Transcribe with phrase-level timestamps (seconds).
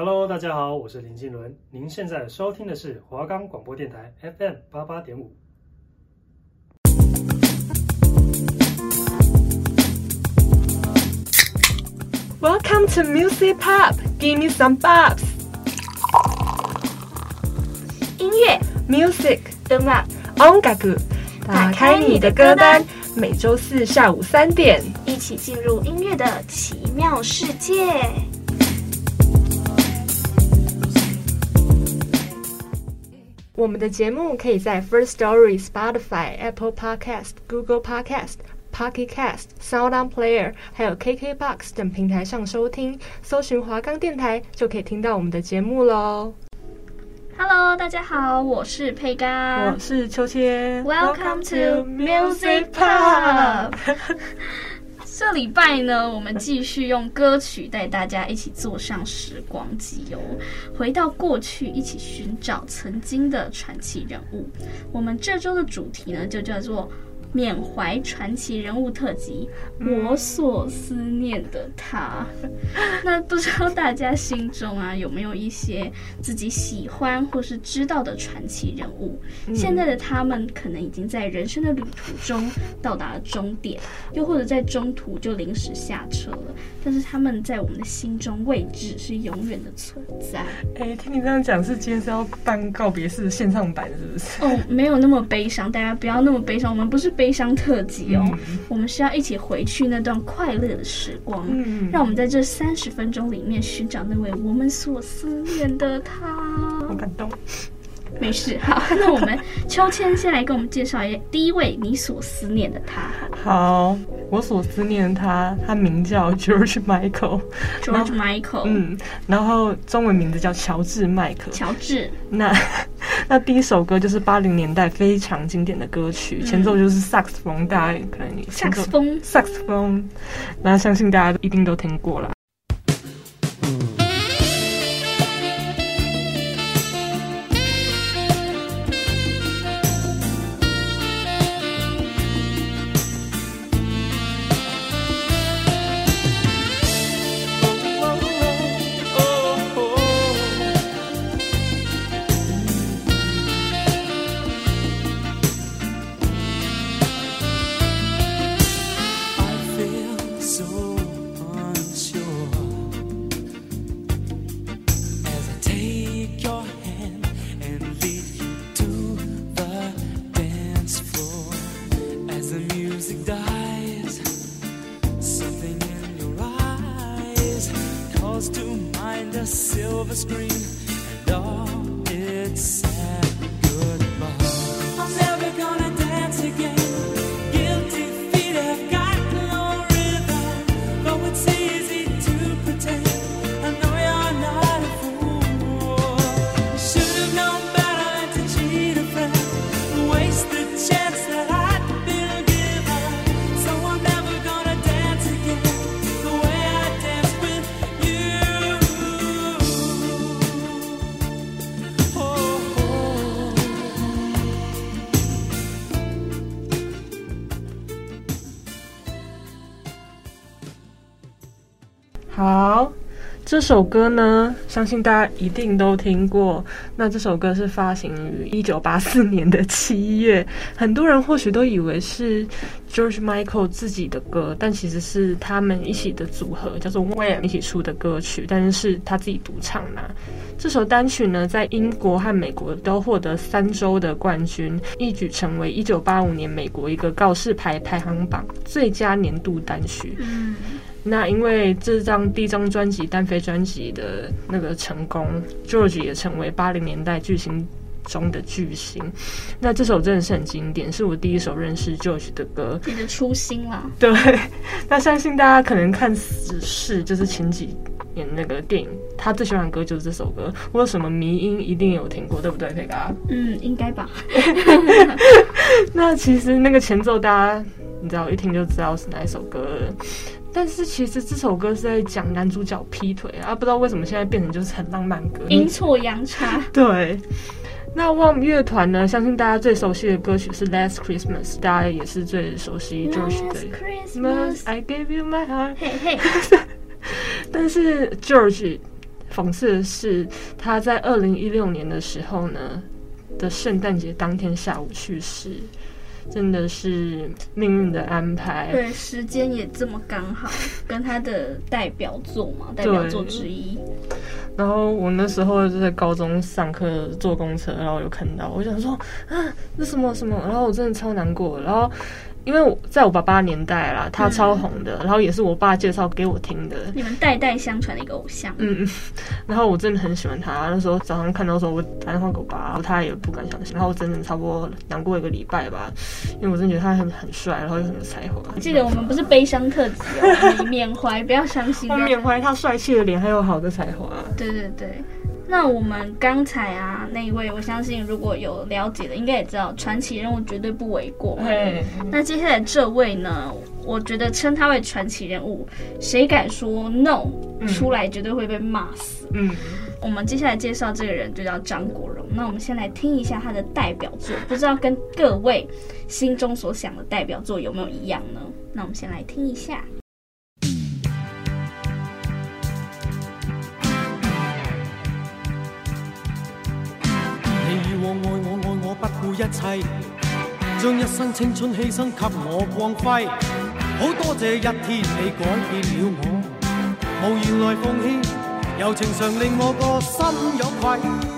[0.00, 1.52] Hello，大家好，我是林靖伦。
[1.72, 5.34] 您现在收听的是华冈广播电台 FM 八八点五。
[12.40, 15.24] Welcome to Music Pop, give me some bops。
[18.18, 20.04] 音乐，Music，音乐，
[20.36, 20.98] 音楽，
[21.44, 22.84] 打开你的歌单。
[23.16, 28.27] 每周四下午三点，一起进入音乐的奇妙世界。
[33.58, 38.34] 我们的节目可以在 First Story、Spotify、Apple Podcast、Google Podcast、
[38.72, 46.32] Pocket Cast、Sound On Player，还有 KKBox 等平台上收听，搜寻华冈电台就可以听到我们的节目喽。
[47.36, 50.84] Hello，大家好，我是佩嘉，我是秋千。
[50.84, 53.72] Welcome to Music Pop。
[55.18, 60.20] 这礼拜呢，我们继续用歌曲带大家一起坐上时光机哦，
[60.72, 64.48] 回到过去，一起寻找曾经的传奇人物。
[64.92, 66.88] 我们这周的主题呢，就叫做。
[67.32, 69.48] 缅怀传奇人物特辑，
[69.80, 72.26] 我所思念的他。
[73.04, 75.90] 那不知道大家心中啊，有没有一些
[76.22, 79.20] 自己喜欢或是知道的传奇人物？
[79.54, 83.78] 现在的他们可能已经在人生的旅途中到达了终点，
[84.14, 86.54] 又或者在中途就临时下车了。
[86.82, 90.46] 但是他们在我们的心中位置是永远的存在。
[90.76, 94.42] 哎，听你这样讲，是今天是要办告别式线上版，是不是？
[94.42, 96.70] 哦，没有那么悲伤，大家不要那么悲伤。
[96.70, 97.12] 我们不是。
[97.18, 106.28] 悲伤特辑哦，嗯，我们是要一起回去那段快乐的时光，嗯，让我们在这三十分钟里面寻找那位我们所思念的他。
[106.86, 107.28] 好感动。
[108.20, 109.38] 没事，好， 那我们
[109.68, 113.10] 秋千先来给我们介绍一下第一位你所思念的他。
[113.42, 113.96] 好，
[114.30, 117.40] 我所思念的他，他名叫 George Michael。
[117.82, 121.50] George Michael，嗯，然后中文名字叫乔治麦克。
[121.52, 122.52] 乔治，那
[123.28, 130.08] 那第一首歌就是八零年代非常经典的歌曲，嗯、前奏就是萨克斯风，大家可能你萨克斯风，萨克斯风，
[130.62, 132.30] 那相信大家一定都听过了。
[223.48, 226.62] 这首歌呢，相信大家一定都听过。
[226.94, 232.46] 那这首歌是发行于一九八四年的七月，很多人或许都以为是
[232.92, 240.14] George Michael 自己的歌，但其实是他们一起的组合，叫做 Wham 一起出的歌曲，但是是他自己独唱的。
[240.58, 250.18] 这首单曲呢，在英国和美国都获得三周的冠军，一举成为一九八五年美国一个告示牌排行榜最佳年度单曲。
[250.18, 250.54] 嗯
[251.08, 255.26] 那因为这张第一张专辑单飞专辑的那个成功
[255.66, 257.66] ，George 也成为八零年代巨星
[258.04, 259.02] 中的巨星。
[259.60, 262.80] 那这首真的是很经典，是我第一首认识 George 的歌。
[262.86, 263.82] 你的初心啦。
[263.98, 264.10] 对，
[264.88, 267.76] 那相信大家可能看死侍，就是前几
[268.14, 270.52] 年那个电影，他最喜欢的歌就是这首歌。
[270.72, 273.12] 我有什么迷音一定有听过，对不对，佩嘎？
[273.28, 274.08] 嗯，应该吧。
[275.92, 277.64] 那其实那个前奏，大家
[278.02, 279.94] 你知道一听就知道是哪一首歌了。
[280.52, 286.60] 但是其实这首歌是在讲男主角劈腿啊，不知道为什么现在变成就是很浪漫歌，阴错阳差。
[286.72, 287.18] 对，
[287.94, 289.06] 那 Wham 乐团呢？
[289.06, 295.74] 相信大家最熟悉的歌曲是《Last Christmas》，大家也是最熟悉 George 的《Christmas I Gave You My Heart》。
[295.78, 296.18] 嘿嘿。
[297.52, 298.80] 但是 George
[299.32, 302.82] 讽刺的是，他在二零一六年的时候呢
[303.38, 305.50] 的圣诞节当天下午去世。
[306.30, 310.50] 真的是命运的安排，对，时间也这么刚好，
[310.86, 313.78] 跟他的代表作嘛，代表作之一。
[314.56, 318.92] 然后我那时候就在高中上课坐公车，然后有看到，我想说
[319.28, 319.36] 啊，
[319.76, 321.90] 那什么什么，然后我真的超难过，然后。
[322.48, 326.76] 因为我在我爸爸年代啦，他超红的，嗯、然后也是我爸介绍给我听的。
[326.94, 328.54] 你们代代相传的一个偶像。
[328.56, 328.88] 嗯嗯，
[329.46, 330.70] 然后我真的很喜欢他。
[330.70, 333.74] 那时候早上看到的时候，我打电话给我爸，他也不敢相信。
[333.74, 335.92] 然后我整整差不多难过一个礼拜吧，
[336.40, 338.40] 因为我真的觉得他很很帅，然后又很有才华。
[338.58, 341.90] 记得我们不是悲伤特辑哦，你缅怀，不要伤心。
[341.90, 344.08] 我缅怀他帅气的脸，还有好的才华。
[344.38, 345.04] 对对对。
[345.50, 351.38] 那我们刚才啊那一位，我相信如果有了解的，应该也知道传奇人物绝对不为过。
[351.42, 351.82] 对。
[352.10, 353.50] 那接下来这位呢，
[353.82, 355.66] 我觉得称他为传奇人物，
[356.00, 357.26] 谁敢说 no，
[357.66, 359.26] 出来绝对会被骂死。
[359.32, 359.50] 嗯。
[360.00, 362.24] 我们接下来介绍这个人就叫张国荣。
[362.30, 365.66] 那我们先来听一下他的代表作，不知道跟各位
[366.06, 368.40] 心中所想的代表作有没有一样呢？
[368.72, 369.82] 那我们先来听一下。
[378.08, 379.60] 我爱我爱我不顾一切，
[380.80, 383.26] 将一生青春牺牲给我光辉。
[383.98, 386.22] 好多谢一天你改变了我，
[387.22, 388.06] 无言来奉献，
[388.78, 390.16] 柔情常令我个心
[390.58, 391.37] 有愧。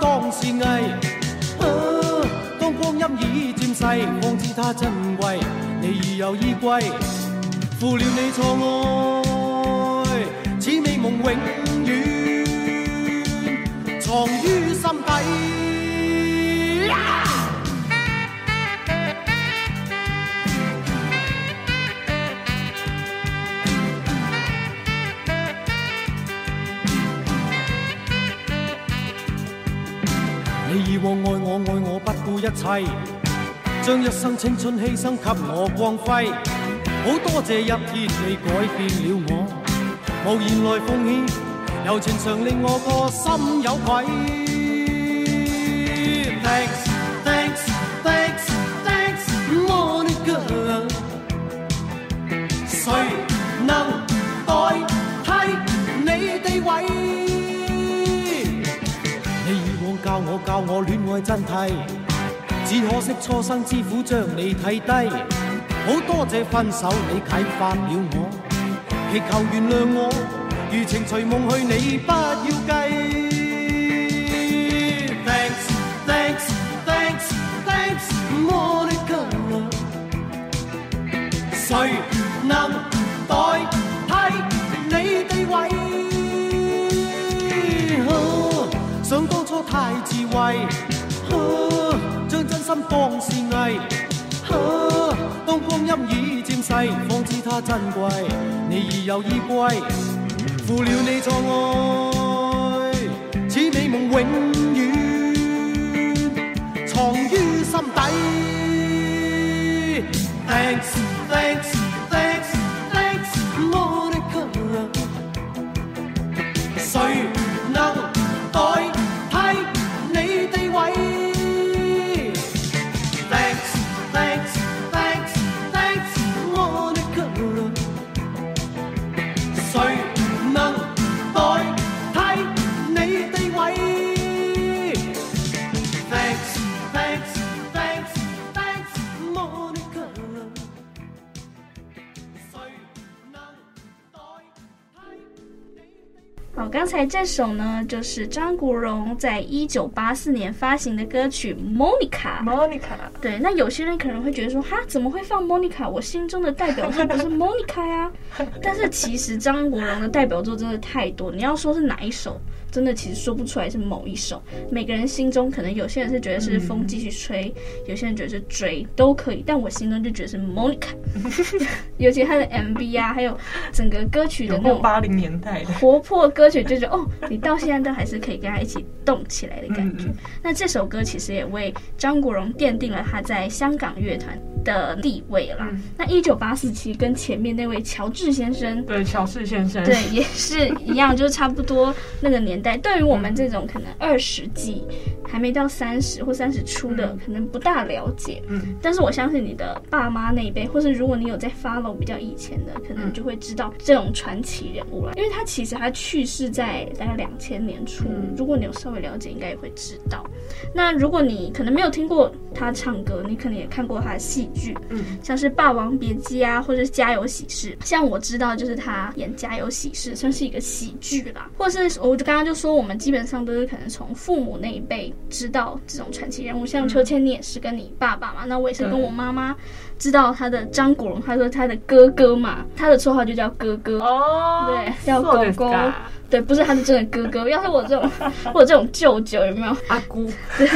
[0.00, 0.60] 当是艺，
[2.58, 3.82] 当光阴已渐逝，
[4.20, 5.38] 方知它珍贵。
[5.80, 6.80] 你已有依归，
[7.78, 8.44] 负了你错
[10.06, 10.08] 爱，
[10.58, 11.24] 此美梦永
[11.84, 11.94] 远
[14.00, 15.53] 藏于心底。
[31.04, 32.64] 往爱我爱我不顾一切，
[33.82, 36.32] 将一生青春牺牲给我光辉。
[37.04, 39.30] 好多谢一天你改变了我，
[40.24, 41.12] 无言来奉献，
[41.84, 43.22] 柔情常令我个心
[43.60, 43.86] 有愧。
[46.42, 46.80] Thanks,
[47.22, 47.62] thanks,
[48.02, 48.46] thanks,
[48.86, 49.24] thanks,
[49.68, 50.40] Monica。
[52.66, 52.82] 谁
[53.66, 53.70] 能
[54.46, 54.50] 代
[55.22, 55.28] 替
[56.00, 56.08] 你
[56.38, 56.70] 地位？
[59.46, 60.82] 你以往教我教我
[61.14, 61.70] 爱真谛，
[62.66, 64.90] 只可惜初生之苦将你睇低。
[65.86, 67.78] 好多谢分手你启发了
[68.10, 68.28] 我，
[69.12, 70.10] 祈求原谅我，
[70.72, 72.50] 余情随梦去你不要计。
[75.24, 75.64] Thanks,
[76.04, 76.46] thanks,
[76.84, 77.26] thanks,
[77.64, 78.06] thanks,
[78.48, 79.14] Monica。
[81.52, 81.70] 谁
[82.42, 82.50] 能
[83.28, 83.32] 代
[84.08, 84.12] 替
[84.88, 84.92] 你
[85.28, 85.54] 地位？
[89.04, 90.66] 想当初太智慧，
[92.28, 93.78] 将真心放肆艺，
[95.46, 96.72] 当光阴已渐逝，
[97.08, 98.02] 方知它珍贵。
[98.68, 99.82] 你已有依归，
[100.66, 101.32] 负了你错
[102.80, 102.92] 爱，
[103.48, 104.14] 此美梦永
[104.74, 104.84] 远
[106.86, 108.00] 藏于心底。
[110.46, 110.90] Thanks,
[111.30, 111.70] thanks,
[146.94, 152.40] 才这首呢，就是张国荣在一九八四年发行的歌曲《Monica》。
[152.44, 152.80] Monica，
[153.20, 155.90] 对，那有些人可能会觉得说，哈，怎么会放 Monica？
[155.90, 158.12] 我心中的代表作不是 Monica 呀？
[158.62, 162.40] 但是其实张国荣的代表作真的太多，你要说是哪一首？
[162.74, 170.88] 真的其实说不出来是某一首，每个人心中可能有些人是觉得是风继续吹，嗯、有些人觉得是追都可以，但我心中就觉得是 Monica，
[171.98, 173.38] 尤其他的 MV 啊，还有
[173.72, 180.06] 整个歌曲的那种八零年代活泼歌曲，就觉得哦，你到现在都还是可以跟他一起动起来的感觉。
[180.08, 185.58] 嗯、那这首歌其实也为张国荣奠定了他在香港乐团的地位了。
[185.60, 192.63] 嗯、那一九八四期跟前面那位乔治先生，对，乔治先生，对，也是一样，就是差不多那个年。
[192.78, 194.82] 对于我们这种可能二十几
[195.26, 198.42] 还没到三十或三十出的，可能不大了解。
[198.48, 205.12] 嗯，但是我相信你的爸妈那一辈，或是如果你有在 follow 比较以前的，可能就会知道这种传奇人物了。
[205.16, 208.04] 因为他其实他去世在大概两千年初，
[208.36, 210.24] 如果你有稍微了解，应该也会知道。
[210.74, 217.76] 那如果你可能没有听过他唱歌，你可能也看过他的戏剧，嗯，像是《霸王别姬》啊，或者是《家有喜事》。
[217.86, 222.54] 像我知道，就是他演《家有喜事》算是一个喜剧啦，或是我就刚刚就。
[222.54, 229.54] 说我们基本上都是可能从父母那一辈知道这种传奇人物，像秋千，你也是跟你爸爸嘛，那我也是跟我妈妈
[229.98, 233.98] 知道他的张国荣，他说他的哥哥嘛，他的绰号就叫哥哥。
[233.98, 235.72] 哦，对，叫狗狗。
[236.34, 237.48] 对，不是他是真的哥哥。
[237.48, 238.10] 要是我这种，
[238.52, 239.76] 我这种舅舅有没有？
[239.86, 240.28] 阿姑。
[240.58, 240.66] 对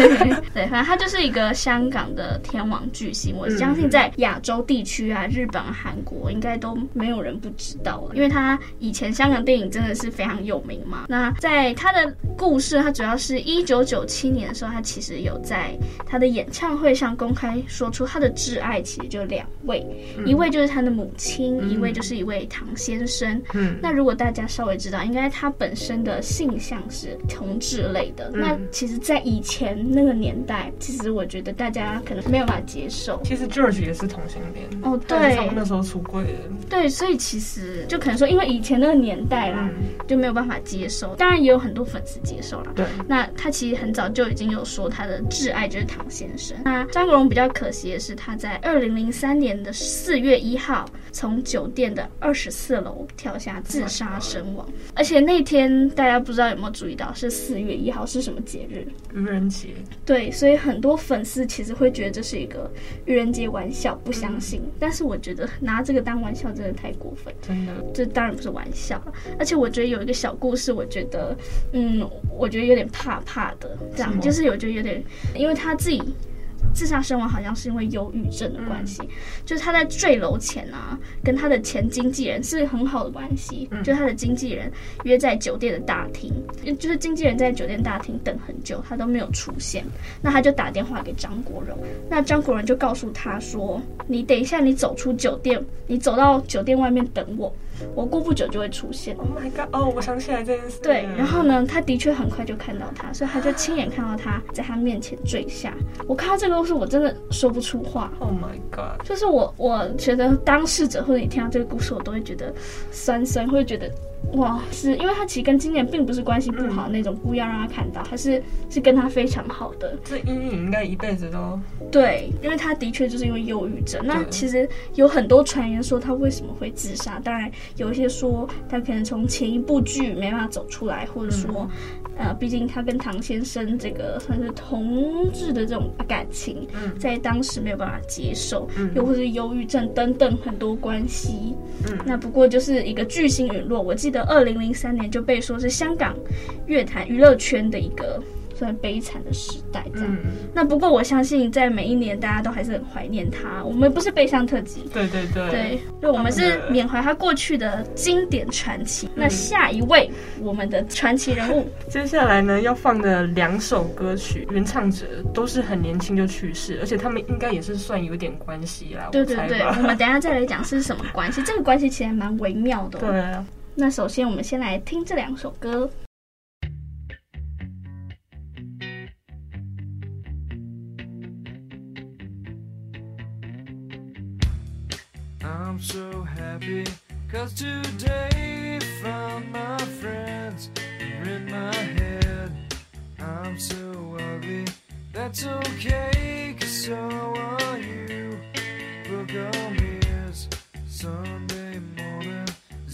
[0.55, 3.35] 对，反正他就是一个香港的天王巨星。
[3.37, 11.07] 我相信在亚洲地区啊，日本、韩国应该都没有人不知道了，因为他以前香港电影真的是非常有名嘛。
[11.09, 19.85] 那在他的故事，他主要是一九九七年的时候，他其实有在他的演唱会上公开说出他的挚爱，其实就两位，
[20.25, 23.43] 一位就是他的母亲，一位就是一位唐先生。
[23.55, 25.48] 嗯，那如果大家稍微知道，应该他。
[25.49, 33.19] 他本身的性向是同志类的，嗯、那其实，在以前那个年代，其实我觉得大家可能没有办法接受。
[33.25, 36.33] 其实 George 也是同性恋哦，对，他们那时候出柜的。
[36.69, 41.14] 对，所以其实就可能说，因为以前那个年代啦，嗯、就没有办法接受。
[41.14, 42.73] 当然也有很多粉丝接受了。
[42.76, 46.55] 对，那他其实很早就已经有说他的挚爱就是唐先生。
[46.62, 55.49] 那张国荣比较可惜的是，他在二零零三年的四月一号从酒店的二十四楼跳下自杀身亡，而且那。
[55.49, 58.87] 天大家不知道有没有注意到，是四月一号是什么节日？
[59.14, 59.68] 愚人节。
[60.04, 62.70] 对，所以很多粉丝其实会觉得这是一个
[63.06, 64.61] 愚人节玩笑，不相信。
[64.62, 69.00] 嗯、但是我觉得拿这个当玩笑真的太过分，真的，这当然不是玩笑。
[69.38, 71.35] 而且我觉得有一个小故事，我觉得，
[71.73, 72.06] 嗯，
[72.37, 75.02] 我觉得有点怕怕的，这样，就是我觉得有点，
[75.35, 76.02] 因为他自己。
[76.75, 79.08] 自杀身亡好像是因为忧郁症的关系，嗯、
[79.44, 84.70] 就是他在坠楼前啊，跟他的前经纪人是很好的关系，嗯、就他的经纪人
[85.04, 86.32] 约在酒店的大厅，
[86.78, 89.84] 就是经纪人在酒店大厅等很久，他都没有出现，
[90.22, 91.76] 那他就打电话给张国荣，
[92.08, 97.52] 那张国荣就告诉他说：“你等一下，你走出酒店，你走到酒店外面等我。”
[97.94, 99.16] 我过不久就会出现。
[99.16, 99.68] Oh my god！
[99.73, 100.80] 哦，我想起来这件事。
[100.82, 105.73] 对，然后呢，他的确很快就看到他，所以他就亲眼看到他在他面前坠下。
[106.06, 108.12] 我看到这个故事，我真的说不出话。
[108.18, 109.06] Oh my god！
[109.06, 112.52] 就是我，我觉得当事者或者你听到这个故事，我都会觉得
[112.90, 113.90] 酸酸，会觉得。
[114.34, 119.96] 哇，是因为他其实跟今年并不是关系不好那种，故意要让他看到，他是是跟他非常好的。
[120.04, 121.58] 这阴影应该一辈子都
[121.90, 124.00] 对，因为他的确就是因为忧郁症。
[124.04, 131.66] 那其实有很多传言说他为什么会自杀，当然有一些说他可能从前一部剧没办法走出来，或者说，
[132.18, 141.54] 呃，毕竟他跟唐先生这个算是同志的这种感情，在当时没有办法接受，又或是忧郁症等等很多关系。
[141.88, 144.29] 嗯那不过就是一个巨星陨落，我记得。
[144.29, 146.15] 二零零三年就被说是香港
[146.67, 148.23] 乐坛娱乐圈的一个
[148.55, 150.09] 算悲惨的时代，这样。
[150.25, 153.62] 嗯、那不过我相信，在每一年大家都还是很怀念他。
[153.65, 159.07] 我们不是悲伤特辑，对对对，对，就我们是缅怀他过去的经典传奇。
[159.07, 160.11] 嗯、那下一位，
[160.41, 169.09] 我们的传奇人物， 接下来呢要放的两首歌曲，原唱者都是很年轻就去世，而且他们应该也是算有点关系啦。
[169.12, 171.41] 对对对，我，我们等一下再来讲是什么关系。
[171.45, 172.99] 这个关系其实还蛮微妙的。
[172.99, 173.25] 对。
[173.80, 175.88] 那首先我们先来听这两首歌。
[185.40, 186.85] I'm so happy
[187.30, 190.70] cause today found my friends
[191.25, 192.50] in my head.
[193.20, 194.64] I'm so ugly,
[195.12, 198.40] that's okay cause so are you.
[199.08, 199.58] We'll go.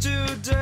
[0.00, 0.59] today.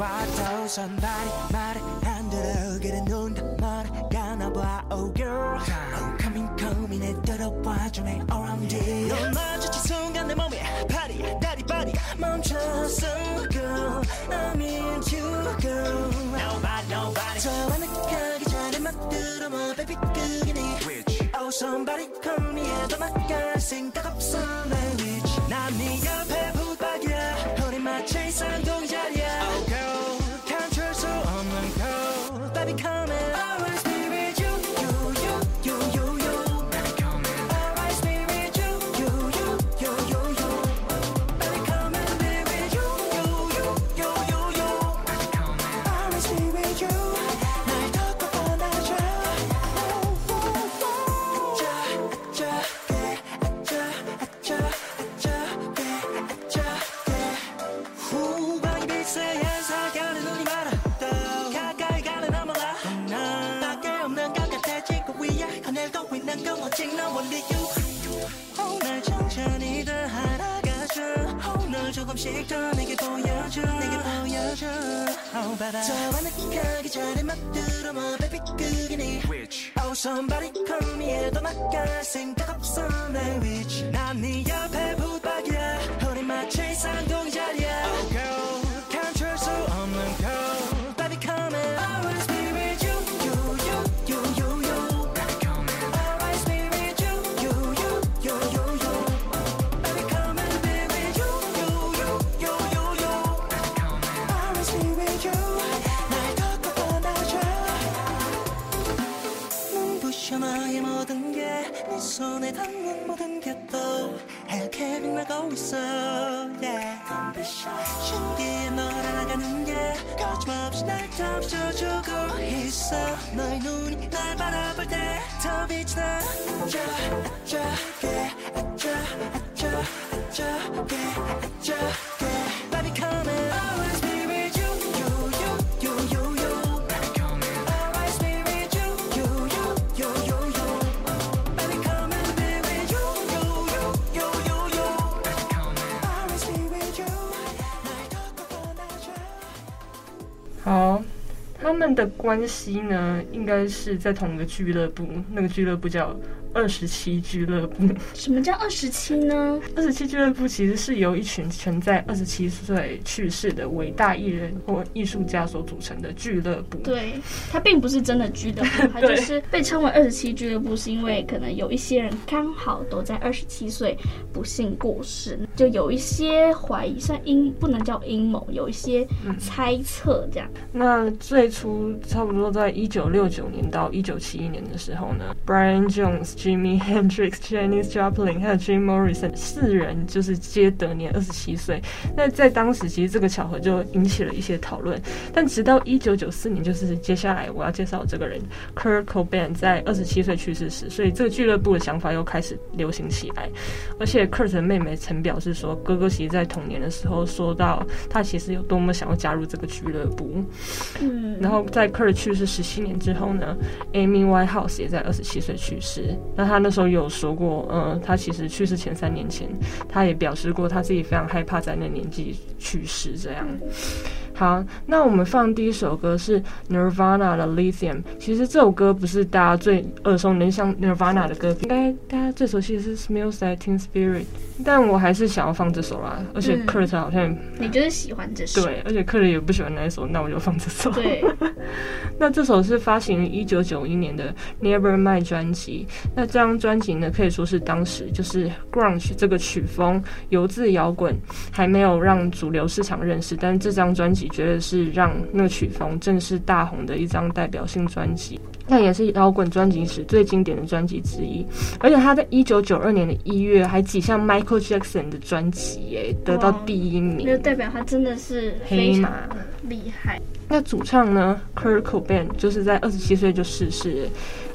[0.00, 2.80] 봐도 선발이 get 안 들어.
[2.80, 4.82] 그래 눈다 멀어가나 봐.
[4.90, 7.00] Oh girl Oh coming coming.
[7.00, 7.90] 내 들어봐.
[7.92, 10.56] 주네 around it 넌 마주친 순간 내 몸이
[10.88, 17.40] 파리 다리 just 멈췄어 girl I'm into you girl Nobody nobody.
[17.40, 20.60] 저 완악하기 전에 만들어 뭐 baby 그게 네.
[20.86, 21.28] Which?
[21.36, 22.62] Oh somebody call me.
[22.64, 24.38] 해도 나갈 생각 없어.
[24.38, 24.79] 나
[75.60, 79.20] baby 저 아늑하게 잘해 맛들어 뭐 baby 그게 네.
[79.28, 79.72] Which?
[79.78, 85.78] Oh somebody call me 해도 나갈 생각 없어 날 위치 난네 옆에 붙박이야.
[86.10, 87.29] 우리 마치 쌍둥
[110.30, 111.40] 눈부셔 너의 모든 게
[111.88, 114.16] 네 손에 닿는 모든 게또
[114.46, 115.76] 하얗게 빛나고 있어.
[116.62, 117.42] Yeah.
[117.42, 119.74] 신기해 널 알아가는 게
[120.16, 122.96] 거침없이 날 덮쳐주고 있어.
[123.34, 126.78] 너의 눈이 날 바라볼 때 더 빛이 나 아차
[127.24, 128.90] 아차게 아차
[129.34, 130.96] 아차 아차게
[131.58, 132.19] 아차
[150.70, 151.02] 好，
[151.60, 156.14] 他们的关系呢，应该是在同一个俱乐部，那个俱乐部叫
[156.52, 157.88] 二十七俱乐部。
[158.14, 159.60] 什么叫二十七呢？
[159.76, 166.78] 二十七俱乐部其实是由一群全在二十七岁去世的伟大艺人或艺术家所组成的俱乐部。
[166.78, 167.14] 对，
[167.50, 173.96] 它并不是真的俱乐部， 它就是被称为二十七俱乐部，是因为可能有一些人刚好都在二十七岁
[174.32, 179.06] 不幸过世，就有一些怀疑，算阴不能叫阴谋，有一些
[179.38, 180.48] 猜测这样。
[180.72, 191.82] 那最初差不多在一九六九年到一九七一年的时候呢，Brian Jones、Jimi Hendrix、Janis Joplin 还有 Jim Morrison 四人就是皆得年二十七岁。
[192.16, 194.98] 那在当时其实这个巧合就引起了一些讨论，
[195.34, 198.40] 但直到一九九四年，就是接下来我要介绍的这个人
[198.74, 203.50] Kurt Cobain 在二十七岁去世时，所以这个俱乐部的想法又开始流行起来。
[203.98, 210.42] 而且 Kurt 的妹妹曾表示说，哥哥其实在童年的时候说到他其实有多么想要加入这个俱乐部。
[211.02, 213.54] 嗯，然后在 Kurt 去世十七年之后呢
[213.92, 216.16] ，Amy Winehouse 也在二十七岁去世。
[216.36, 219.48] 那他那时候有说过，嗯，他其实去世前三年前，
[219.88, 223.46] 他也表示过他自己非常害怕在那年纪去世这样。
[224.32, 228.02] 好，那我们放第一首歌是 Nirvana 的 Lithium。
[228.18, 234.24] 其实这首歌不是大家最耳熟能详 Nirvana 的歌，应该大家最熟悉的是 Smells Like Teen Spirit。
[234.64, 238.62] 但我还是想要放这首啦，而且 Kurt 好像、你就是喜欢这首？
[238.62, 240.90] 对，而且 Kurt 也不喜欢那一首，那我就放这首。
[240.92, 241.22] 对，
[242.18, 245.86] 那这首是发行于一九九一年的 Nevermind 专辑。
[246.14, 251.14] 那这张专辑呢，可以说是当时就是 Grunge 这个曲风，游自摇滚
[251.50, 254.20] 还没有让主流市场认识，但这张专辑。
[254.30, 258.38] 绝对是让那个曲风正式大红的一张代表性专辑，
[258.70, 261.44] 那也是摇滚专辑史最经典的专辑之一。
[261.80, 269.10] 而且他在一九九二年的一月还挤上 Michael Jackson 的专辑，耶，得到第一名，就代表他真的是黑马
[269.68, 270.20] 厉害。
[270.48, 274.08] 那主唱呢，Kurt Cobain 就是在二十七岁就逝世了。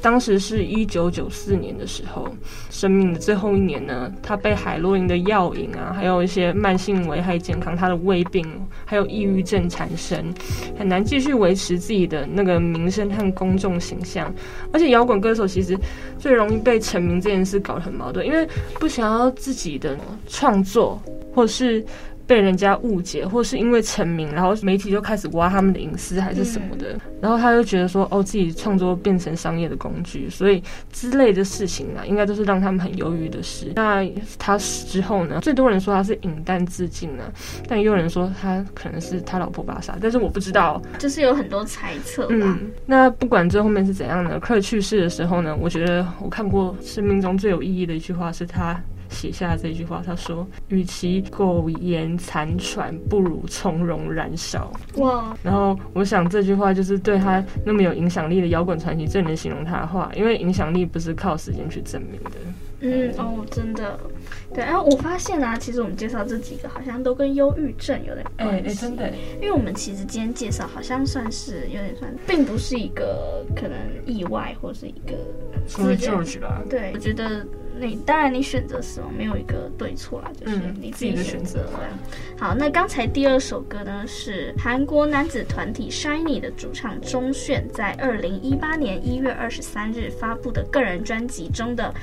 [0.05, 2.27] 当时是一九九四年的时候，
[2.69, 8.45] 生命的最后一年呢，他被海洛因的药瘾啊，还有一些慢性危害健康，他的胃病
[8.85, 10.31] 还有抑郁症产生，
[10.77, 14.31] 很难继续维持自己的那个名声和公众形象。
[14.71, 15.75] 而且摇滚歌手其实
[16.19, 21.01] 最容易被成名这件事搞得很矛盾，因为不想要自己的创作，
[21.33, 21.83] 或是。
[22.27, 30.61] 被人家误解，或是因为成名，然后媒体就开始挖他们的隐私还是什么的，嗯、然后他就觉得说，哦，自己创作变成商业的工具，所以
[30.91, 33.71] 之类的事情啊，应该都是让他们很忧郁的事。
[33.75, 34.03] 那
[34.39, 37.29] 他死之后呢，最多人说他是饮弹自尽啊，
[37.67, 42.27] 但也有人说他可能是他老婆把他杀，但是我不知道，就是有很多猜测。
[42.31, 48.81] 嗯，那不管最后面是怎样呢，克尔去世的时候呢，我觉得我看过生命中最有意义的一句话是他。
[49.15, 55.35] 写下这句话，他说：“与其苟延残喘，不如从容燃烧。”哇！
[55.41, 62.31] 然后我想这句话就是对他那么有影响力的摇滚传奇最能形容他的话，因为影响力不是靠时间去证明的。
[62.81, 63.97] 嗯哦，真的，
[64.53, 64.63] 对。
[64.63, 68.69] 然后我发现啊，其实我们介绍这几个好像都跟忧郁症有点关系。
[68.69, 69.09] 哎，真的，
[69.41, 75.15] 因为我们其实今天介绍好像算是有点算，并不是一个可能意外或是一个。
[75.67, 76.61] 是 George 吧？
[76.69, 77.43] 对，我觉得
[77.79, 81.69] 你当然你选择死亡没有一个对错啦，就是你自己选择。
[82.37, 91.93] 好，那刚才第二首歌呢是韩国男子团体 SHINee 的主唱钟铉在二零一八年一月二十三日发布的个人专辑中的，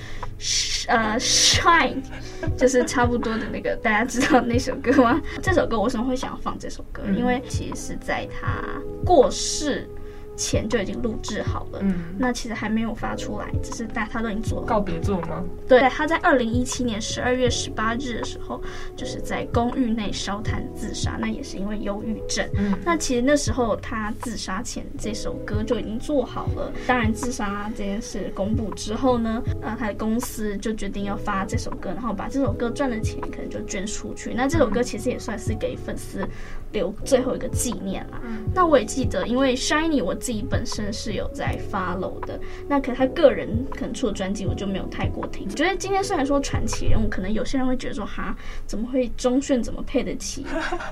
[0.88, 2.02] 呃，Shine，
[2.56, 5.20] 就是差不多的那个，大家知道那首歌吗？
[5.42, 7.02] 这首歌我为什么会想要放这首歌？
[7.16, 8.62] 因为其实是在他
[9.04, 9.88] 过世。
[10.36, 14.66] 前就已经录制好了，嗯，那其实还没有发出来，只是大他都已经做了。
[14.66, 15.44] 告别作吗？
[15.68, 18.60] 对，他在二零一七年十二月十八日的时候，
[18.96, 22.48] 就是在公寓内烧炭自杀，那也是因为忧郁症。
[22.56, 26.72] 嗯，那其实那时候他自杀前这首歌就已经做好了。
[26.86, 34.32] 当然，自杀这件事公布之后呢，呃，他的公司就决定要发这首歌，然后把这首歌赚的钱可能就捐出去。
[34.32, 36.26] 那这首歌其实也算是给粉丝
[36.72, 38.20] 留最后一个纪念啦。
[38.24, 40.16] 嗯，那我也记得，因为 SHINee 我。
[40.22, 45.48] 自己本身是有在 follow 的，那可他个人可能出的专辑我就没有太过听。
[45.48, 50.46] 觉得今天虽然说传奇人物，可能有些人会觉得说哈，怎么会钟铉怎么配得起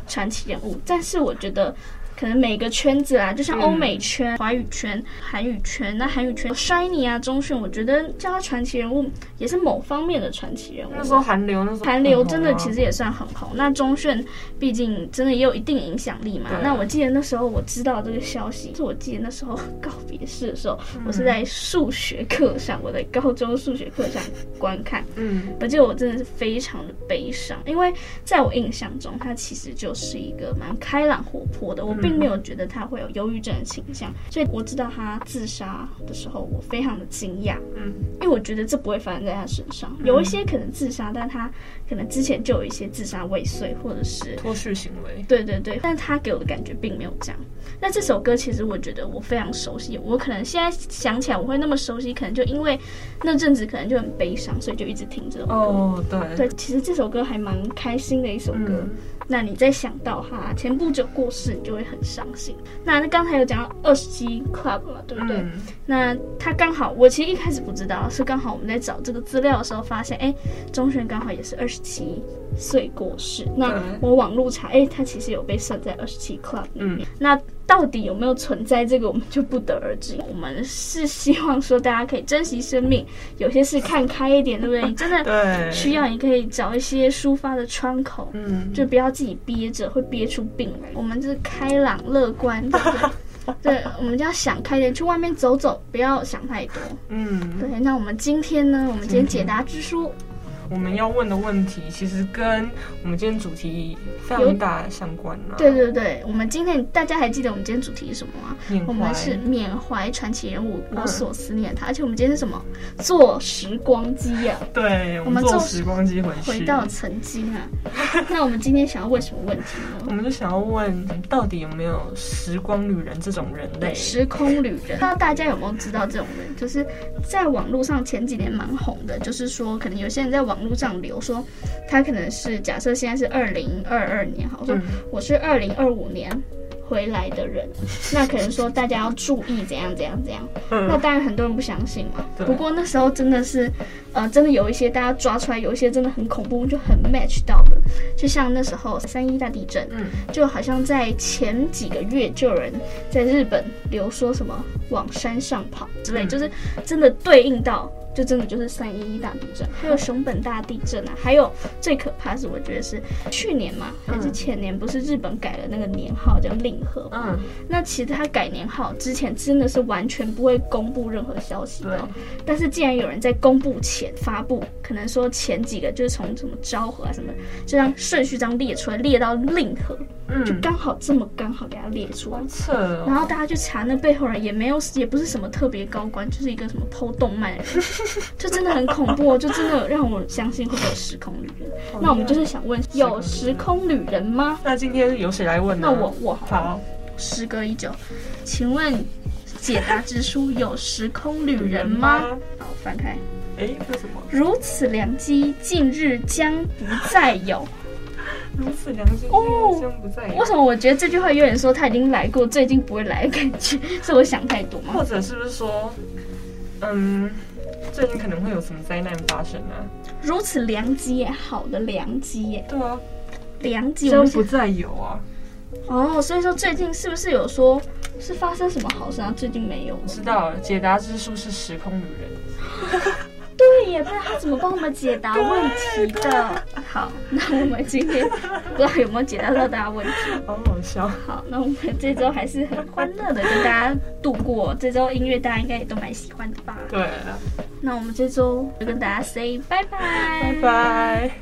[0.08, 0.76] 传奇人物？
[0.84, 1.72] 但是我觉得。
[2.20, 10.92] 可能每个圈子啊，就像欧美圈、华语圈、韩语圈，那韩语圈 SHINee 啊、钟鉉，我觉得叫他传奇人物也是某方面的传奇人物。
[10.94, 13.48] 那时候韩流，那时候韩流真的其实也算很红。
[13.54, 14.22] 那钟鉉
[14.58, 16.50] 毕竟真的也有一定影响力嘛。
[16.62, 24.22] 那我记得那时候我知道这个消息，是我记得那时候告别式的时候，我是在数学课上，我在高中数学课上
[24.58, 25.02] 观看。
[25.16, 27.90] 嗯，我记得我真的是非常的悲伤，因为
[28.26, 31.82] 在我印象中，他其实就是一个蛮开朗活泼的。
[31.82, 37.56] 我并并没有觉得他会有忧郁症的倾向，所以我知道他自杀的时候，我非常的惊讶。
[37.76, 39.96] 嗯，因为我觉得这不会发生在他身上。
[40.04, 41.48] 有一些可能自杀，但他
[41.88, 45.24] 可能之前就有一些自杀未遂或者是脱序行为。
[45.28, 47.40] 对对对，但他给我的感觉并没有这样。
[47.80, 52.78] 那这首歌其实我觉得我非常熟悉，我可能现在想起来我会那么熟悉，可能就因为
[53.22, 55.54] 那阵子可能就很悲伤，所以就一直听这首歌。
[55.54, 58.82] 哦，对对，其实这首歌还蛮开心的一首歌。
[58.82, 58.90] 嗯
[59.32, 62.56] 那你再想到哈，前不久过世，你就会很伤心。
[62.84, 65.36] 那那刚才有讲到二十七 club 嘛，对不对？
[65.36, 65.52] 嗯、
[65.86, 70.34] 那他刚好，我其实一开始不知道，是刚好我们在找这个资料的时候发现，哎，
[70.72, 72.20] 钟铉刚好也是二十七
[72.56, 73.46] 岁过世。
[73.56, 76.98] 那我网络查，哎，他其实有被算在二十七 club 里面。
[77.00, 80.18] 嗯、那到底有没有存在这个，我们就不得而知。
[80.28, 83.06] 我们是希望说大家可以珍惜生命，
[83.38, 84.82] 有些事看开一点，对不对？
[84.88, 90.88] 你 真的需要，你可以找一些抒发的窗口，嗯，就不要自己憋着，会憋出病来。
[90.94, 93.10] 我们就是开朗乐观，对不对？
[93.62, 96.74] 对，我们就要想开点，去外面走走，不要想太多。
[97.08, 97.80] 嗯，对。
[97.80, 98.86] 那我们今天呢？
[98.88, 100.12] 我们今天解答之书。
[100.70, 102.70] 我们要问的问题，其实跟
[103.02, 105.56] 我们今天主题非常大相关了。
[105.58, 108.56] 对对对，我们今天大家还记得我们今天主题是什么吗？
[108.86, 111.86] 我们是缅怀传奇人物，我所思念他。
[111.86, 112.64] 嗯、而且我们今天是什么？
[112.98, 114.60] 坐时光机啊！
[114.72, 117.66] 对，我们坐时光机回去，回到曾经啊。
[118.30, 119.64] 那我们今天想要问什么问题
[119.98, 120.06] 呢？
[120.06, 123.92] 我们就想要问，到底有没有时光旅人这种人类？
[123.92, 126.54] 时空旅人，不知道大家有没有知道这种人？
[126.56, 126.86] 就是
[127.28, 131.44] 在网络上前几年蛮红的，就是说可能有些人在网路上留说，
[131.88, 134.76] 他可能是假设现在是二零二二年，好说
[135.10, 136.30] 我是二零二五年
[136.86, 137.68] 回来的人，
[138.12, 140.48] 那可能说大家要注意怎样怎样怎样。
[140.70, 142.24] 那当然很多人不相信嘛。
[142.44, 143.70] 不过那时候真的是，
[144.12, 147.76] 呃，真的有一些大家抓出来，有一些真的很恐怖，就很 match 到的。
[148.16, 149.88] 就像那时候三一大地震，
[150.32, 152.72] 就好像在前几个月就有人
[153.08, 156.50] 在日本留说什么往山上跑之类，就是
[156.84, 157.90] 真的对应到。
[158.14, 167.26] 就真的就是三一一大地震，还有熊本大地震啊，还有最可怕是我觉得是去年嘛，还是前年，不是日本改了那个年号叫令和嘛？
[167.28, 172.08] 嗯，那其实他改年号之前真的是完全不会公布任何消息的，
[172.44, 177.32] 但是既然有人在公布前发布，可能说前几个就是从什么昭和啊什么，
[177.64, 179.96] 就让顺序这样列出来，列到令和，
[180.28, 182.40] 嗯，就刚好这么刚好给他列出来，
[183.06, 187.82] 然后大家去查那背后人也没有，也不是什么特别高官，就是一个什么偷动漫的人。
[188.38, 191.70] 就真的很恐怖，就真的让我相信会有时空旅人。
[192.00, 194.58] 那我们就是想问，有时空旅人吗？
[194.64, 195.88] 那今天由谁来问呢？
[195.90, 196.80] 那我我好。
[197.22, 197.90] 时隔已久，
[198.44, 199.04] 请问
[199.60, 202.20] 解答之书有时空旅人吗？
[202.58, 203.14] 好，翻开。
[203.58, 204.22] 哎，为什么？
[204.30, 207.68] 如此良机，近日将不再有。
[208.56, 210.34] 如此良机，哦，将不再有。
[210.36, 213.78] 为什么我觉得这句话有点说他已经来过，最近不会来的感觉？
[214.02, 214.94] 是我想太多吗？
[214.94, 215.92] 或者是不是说，
[216.80, 217.30] 嗯？
[217.92, 219.84] 最近可能会有什么灾难发生啊？
[220.22, 222.66] 如此良机耶，好的良机耶。
[222.68, 222.98] 对啊，
[223.60, 225.20] 良机真不再有啊。
[225.86, 227.80] 哦，所以说最近是不是有说
[228.18, 229.32] 是发生什么好事啊？
[229.36, 229.96] 最近没有。
[230.06, 233.14] 知道了，解答之书是时空旅人。
[233.60, 236.64] 对对耶，不然他怎么帮我们解答问题的？
[236.88, 240.12] 好，那我们今天不知道有没有解答到大家问题。
[240.46, 241.06] 好好笑。
[241.26, 246.78] 好，那我们这周还是很欢乐的跟大家度过这周音乐，大家应该也都蛮喜欢的吧？
[246.88, 247.08] 对，
[247.80, 251.40] 那我们这周就跟大家 say 拜拜，拜拜。